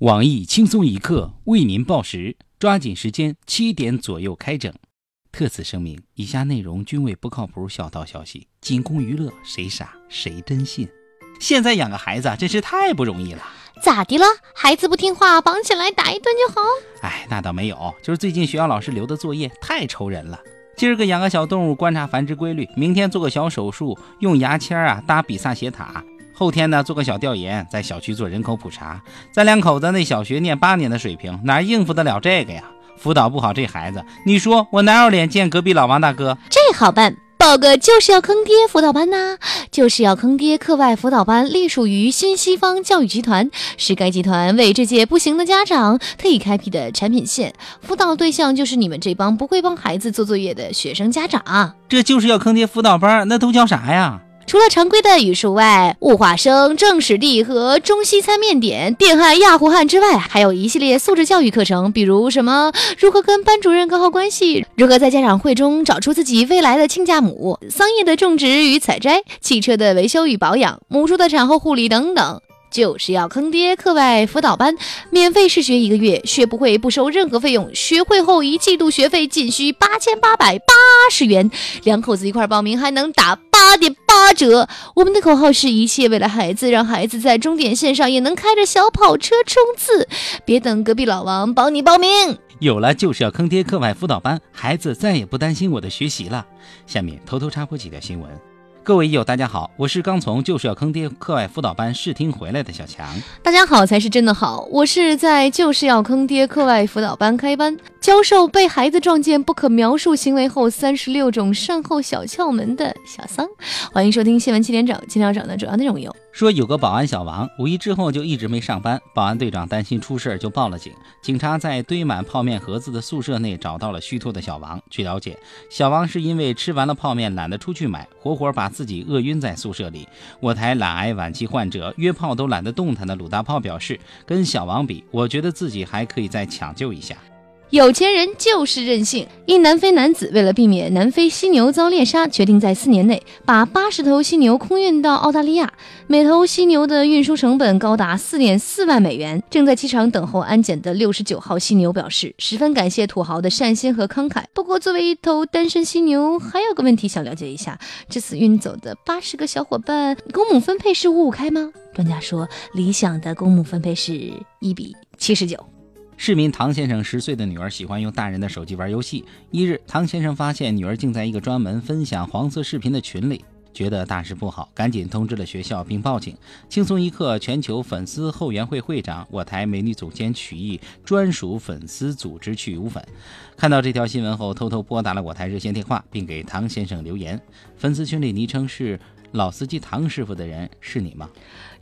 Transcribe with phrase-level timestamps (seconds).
[0.00, 4.70] 网易轻松一刻为您报时，抓紧时间，七点左右开整。
[5.32, 10.86] 特此声明，以下内容均为不靠谱小道消息，仅供娱乐，谁傻谁真信。
[11.40, 13.42] 现在养个孩子真是太不容易了。
[13.80, 14.26] 咋的了？
[14.54, 16.60] 孩子不听话，绑起来打一顿就好？
[17.00, 20.38] 哎，那倒没有，就是最近学校老师留的作业太愁人了。
[20.76, 26.04] 今儿个养个小动物，观察繁殖规律；明天做个小手术，用牙签啊搭比萨斜塔。
[26.38, 29.00] 后天呢，做个小调研，在小区做人口普查。
[29.32, 32.62] 咱两口子那小学念八年的水平，哪应付得了这个呀？
[32.98, 36.36] 辅导不好这孩子，你说我哪有脸见隔壁老王大哥？
[36.50, 39.38] 这好办，报个就是要坑爹辅导班呐！
[39.70, 51.74] 就是要坑爹课外辅导班隶属于新西方教育集团，是该集团为这届不行的家长特意开辟的产品线，辅导对象就是你们这帮不会帮孩子做作业的学生家长。
[51.88, 54.20] 这就是要坑爹辅导班，那都叫啥呀？
[54.46, 72.40] 除了常规的语数外、物化生、政史地和中西餐面点、电焊氩弧焊之外，还有一系列素质教育课程，比如什么如何跟班主任搞好关系，如何在家长会中找出自己未来的亲家母，桑叶的种植与采摘，汽车的维修与保养，母猪的产后护理等等。
[72.68, 73.74] 就是要坑爹！
[73.74, 74.74] 课外辅导班
[75.10, 80.74] 免费试学一个月，学不会不收任何费用，学会后一季度学费仅需八千八百八
[81.10, 81.50] 十元，
[81.84, 84.68] 两口子一块报名还能打八点八折。
[84.94, 90.06] 我们的口号是一切为了孩子，让孩子在终点线上也能开着小跑车冲刺。
[90.44, 93.64] 别等隔壁老王帮你报名，有了就是要坑爹！
[93.64, 96.46] 课外辅导班，孩子再也不担心我的学习了。
[96.86, 98.30] 下面偷偷插播几条新闻。
[98.84, 103.04] 各位友，大家好，我是刚从就是要坑爹课外辅导班试听回来的小强。
[103.42, 113.44] 大家好才是真的好，我是在就是要坑爹课外辅导班开班教授被孩子撞见不可描述行为后三十六种善后小窍门的小桑。
[113.92, 116.14] 欢迎收听新闻七点整，今天要讲的主要内容有。
[116.30, 119.00] 说有个保安小王，五一之后就一直没上班。
[119.12, 120.92] 保安队长担心出事就报了警。
[121.20, 124.80] 警察在堆满泡面盒子的宿舍内找到了虚脱的小王。
[124.88, 125.36] 据了解，
[125.68, 130.06] 小王是因为吃完了泡面懒得出去买，活活把自己饿晕在宿舍里。
[130.38, 137.16] 我台懒癌晚期患者约炮都懒得动弹的鲁大炮表示，跟小王比，我觉得自己还可以再抢救一下。
[137.70, 139.26] 有钱人就是任性。
[139.44, 145.72] 一南非男子为了避免南非犀牛遭猎杀，决定在四年内把八十头犀牛空运到澳大利亚，
[146.06, 149.42] 每头犀牛的运输成本高达四点四万美元。
[149.50, 154.44] 正在机场等候安检的六十九号犀牛表示，十分感谢土豪的善心和慷慨。
[154.54, 157.78] 不过，作为一头单身犀牛，还有个问题想了解一下：
[158.08, 161.72] 这次运走的八十个小伙伴，公母分配是五五开吗？
[161.94, 165.75] 专家说，理想的公母分配是一比七十九。
[166.16, 169.24] 市民唐先生十岁的女儿喜欢用大人的手机玩游戏。
[169.50, 173.44] 一日，唐先生发现女儿竟在一个专门分享黄色视频的群里，
[173.74, 176.34] 觉得大事不好，赶紧通知了学校并报警。
[176.70, 183.04] 轻松一刻全球粉丝后援会会长，我台美女总监曲艺专属粉丝组织去污粉。
[183.54, 187.38] 看到这条新闻后，偷偷拨打了我台热线电话，并给唐先生留言。
[187.76, 188.98] 粉丝群里昵称是。
[189.32, 191.28] 老司机唐师傅的人是你吗？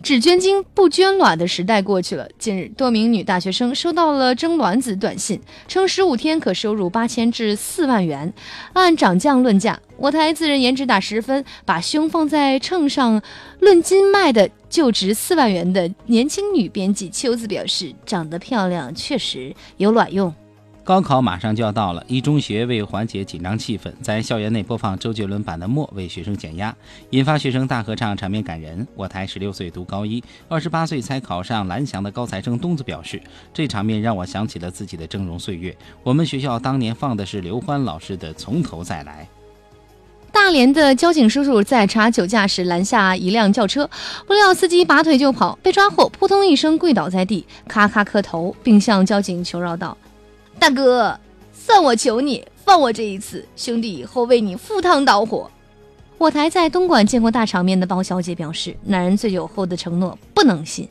[0.02, 2.28] 只捐精不捐卵的时代过去了。
[2.38, 8.32] 近日，多名女大学生收到了征卵子短信，称十五天可收入八千至四万元。
[8.72, 13.22] 按涨价论价，我台自认颜值打十分，把胸放在秤上
[13.60, 20.34] 论斤卖的就值四万元的年轻女编辑秋子表示：“长得漂亮，确实有卵用。”
[20.84, 26.76] 高考马上就要到了，一中学为缓解紧张气氛，在校园内播放周杰伦版的《默》，为学生减压，
[27.08, 28.86] 引发学生大合唱，场面感人。
[28.94, 33.18] 我台十六岁读高一、二十八岁才考上蓝翔的高材生东子表示，
[33.54, 35.74] 这场面让我想起了自己的峥嵘岁月。
[36.02, 39.26] 我们学校当年放的是刘欢老师的《从头再来》。
[40.30, 43.88] 大连的交警叔叔在查酒驾时拦下一辆轿车，
[44.26, 49.96] 不料司机拔腿就跑，被抓后扑通一声跪倒在地，咔咔磕头，并向交警求饶道。
[50.58, 51.18] 大哥，
[51.52, 55.50] 算我求你放我这一次，兄弟以后为你赴汤蹈火。
[56.16, 60.88] 我台在东莞见过大场面的包小姐表示，男人醉酒后的承诺不能信。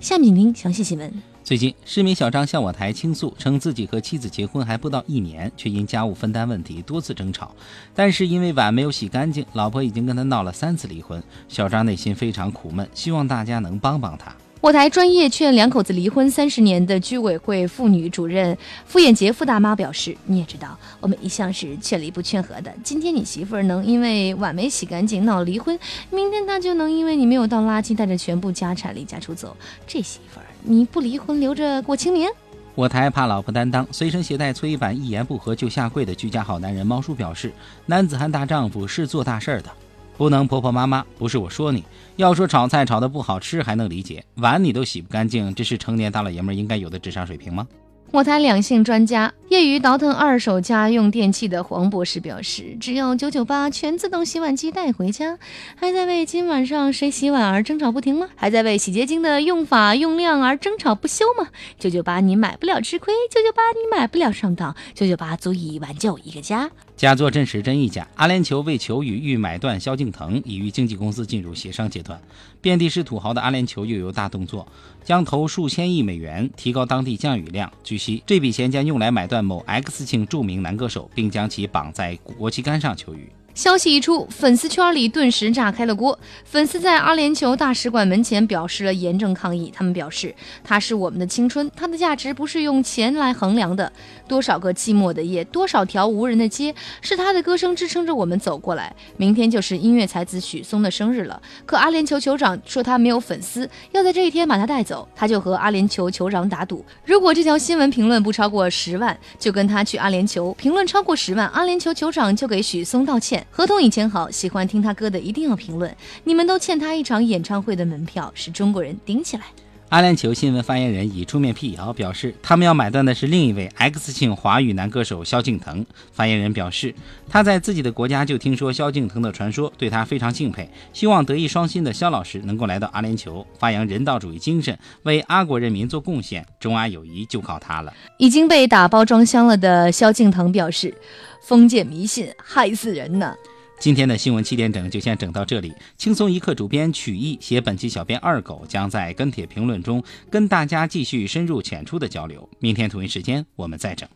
[0.00, 1.12] 下面您详细新闻。
[1.44, 7.54] 最近，市民小张向我台倾诉，称自己和妻子结婚还不到一年，却因家务分担问题多次争吵。
[7.94, 11.22] 但是因为碗没有洗干净，老婆已经跟他闹了三次离婚。
[11.48, 14.34] 小张内心非常苦闷，希望大家能帮帮他。
[14.62, 18.56] 我台专业劝两口子离婚三十年的居委会妇女主任
[18.86, 22.72] 傅艳杰傅大妈表示：“你也知道，我们一向是劝离不劝和的。
[22.84, 25.76] 今天你媳妇儿能因为碗没洗干净闹离婚，
[26.10, 29.56] 明天她就能因为你没有倒垃圾，带着全部家产离家出走。
[29.84, 32.28] 这媳妇儿你不离婚留着过清明？”
[32.76, 37.52] 我台怕老婆担当，随身携带搓衣板，一言不合就下跪的居家好男人猫叔表示
[37.86, 39.68] ：“男子汉大丈夫是做大事儿的。”
[40.16, 41.84] 不能婆婆妈妈，不是我说你。
[42.16, 47.66] 要说炒菜炒得不好吃还能理解，碗你都洗不干净，这是成年大老爷们应该有的智商水平吗？
[48.10, 55.38] 我台两性专家、业余倒腾二手家用电器的黄博士表示，只要九九八全自动洗碗机带回家，
[55.76, 58.28] 还在为今晚上谁洗碗而争吵不停吗？
[58.36, 61.48] 还在为洗洁精的用法用量而争吵不休吗？
[61.78, 66.70] 九九八你买不了吃亏，九九八你买不了上当，九九八足以挽救一个家。
[66.96, 68.06] 假作真实真亦假。
[68.14, 72.20] 阿联酋为求雨欲买断萧敬腾，已与经纪公司进入协商阶段。
[72.60, 74.66] 遍地是土豪的阿联酋又有大动作，
[75.02, 77.72] 将投数千亿美元提高当地降雨量。
[77.82, 83.28] 据悉，这笔钱将用来买断某 X 姓著名男歌手，并将其绑在国旗杆上求雨。
[83.54, 86.18] 消息一出，粉丝圈里顿时炸开了锅。
[86.44, 89.70] 粉丝在阿联酋大使馆门前表示了严正抗议。
[89.74, 90.34] 他们表示，
[90.64, 93.92] 他是我们的青春，他的价值不是用钱来衡量的。
[94.26, 98.94] 多少个寂寞的夜，多少条无人的街，是他的歌声支撑着我们走过来。
[99.18, 105.06] 明天就是音乐才子许嵩的生日了，可阿联酋酋长说他没有粉丝，要在这一天把他带走。
[105.14, 113.41] 他就和阿联酋酋长打赌，如果这条新闻评论不超过十万，就跟他去阿联酋；评论超过十万，阿联酋酋长就给许嵩道歉。
[113.50, 115.94] 合同已签好，喜欢听他歌的一定要评论。
[116.24, 119.44] 你们都欠他一场演唱会的门票，是中国人顶起来。
[119.92, 125.84] 阿联酋新闻发言人已出面辟谣，表示他们要买断的是另一位 X 姓华语男歌手萧敬腾。
[126.12, 126.94] 发言人表示，
[127.28, 136.46] 他在自己的国家就听说萧敬腾的传说，对他非常敬佩，希望德艺双馨的萧老师能够来到阿联酋，发扬人道主义精神，为阿国人民做贡献。
[136.58, 137.92] 中阿友谊就靠他了。
[138.16, 140.96] 已经被打包装箱了的萧敬腾表示，
[141.42, 143.34] 封建迷信害死人呢。
[143.80, 145.74] 今天的新闻七点整就先整到这里。
[145.96, 152.48] 轻松一刻主编曲艺写本期小编二狗将在跟帖评论中跟大家继续深入浅出的交流。
[152.60, 154.08] 明天同一时间我们再整。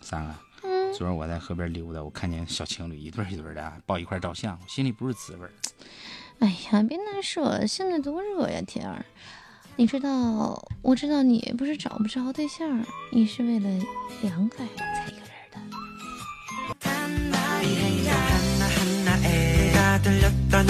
[0.00, 0.34] 三个，
[0.94, 5.52] 昨儿我在河边溜达，我看见小情侣一对一对的抱一块照相，我心里不是滋味儿。
[6.38, 9.04] 哎呀，别难受了，现在多热呀天儿。
[9.80, 13.68] 你知道我知道你不是找不着对象你是为了
[14.22, 15.30] 凉快才一个人
[20.50, 20.64] 的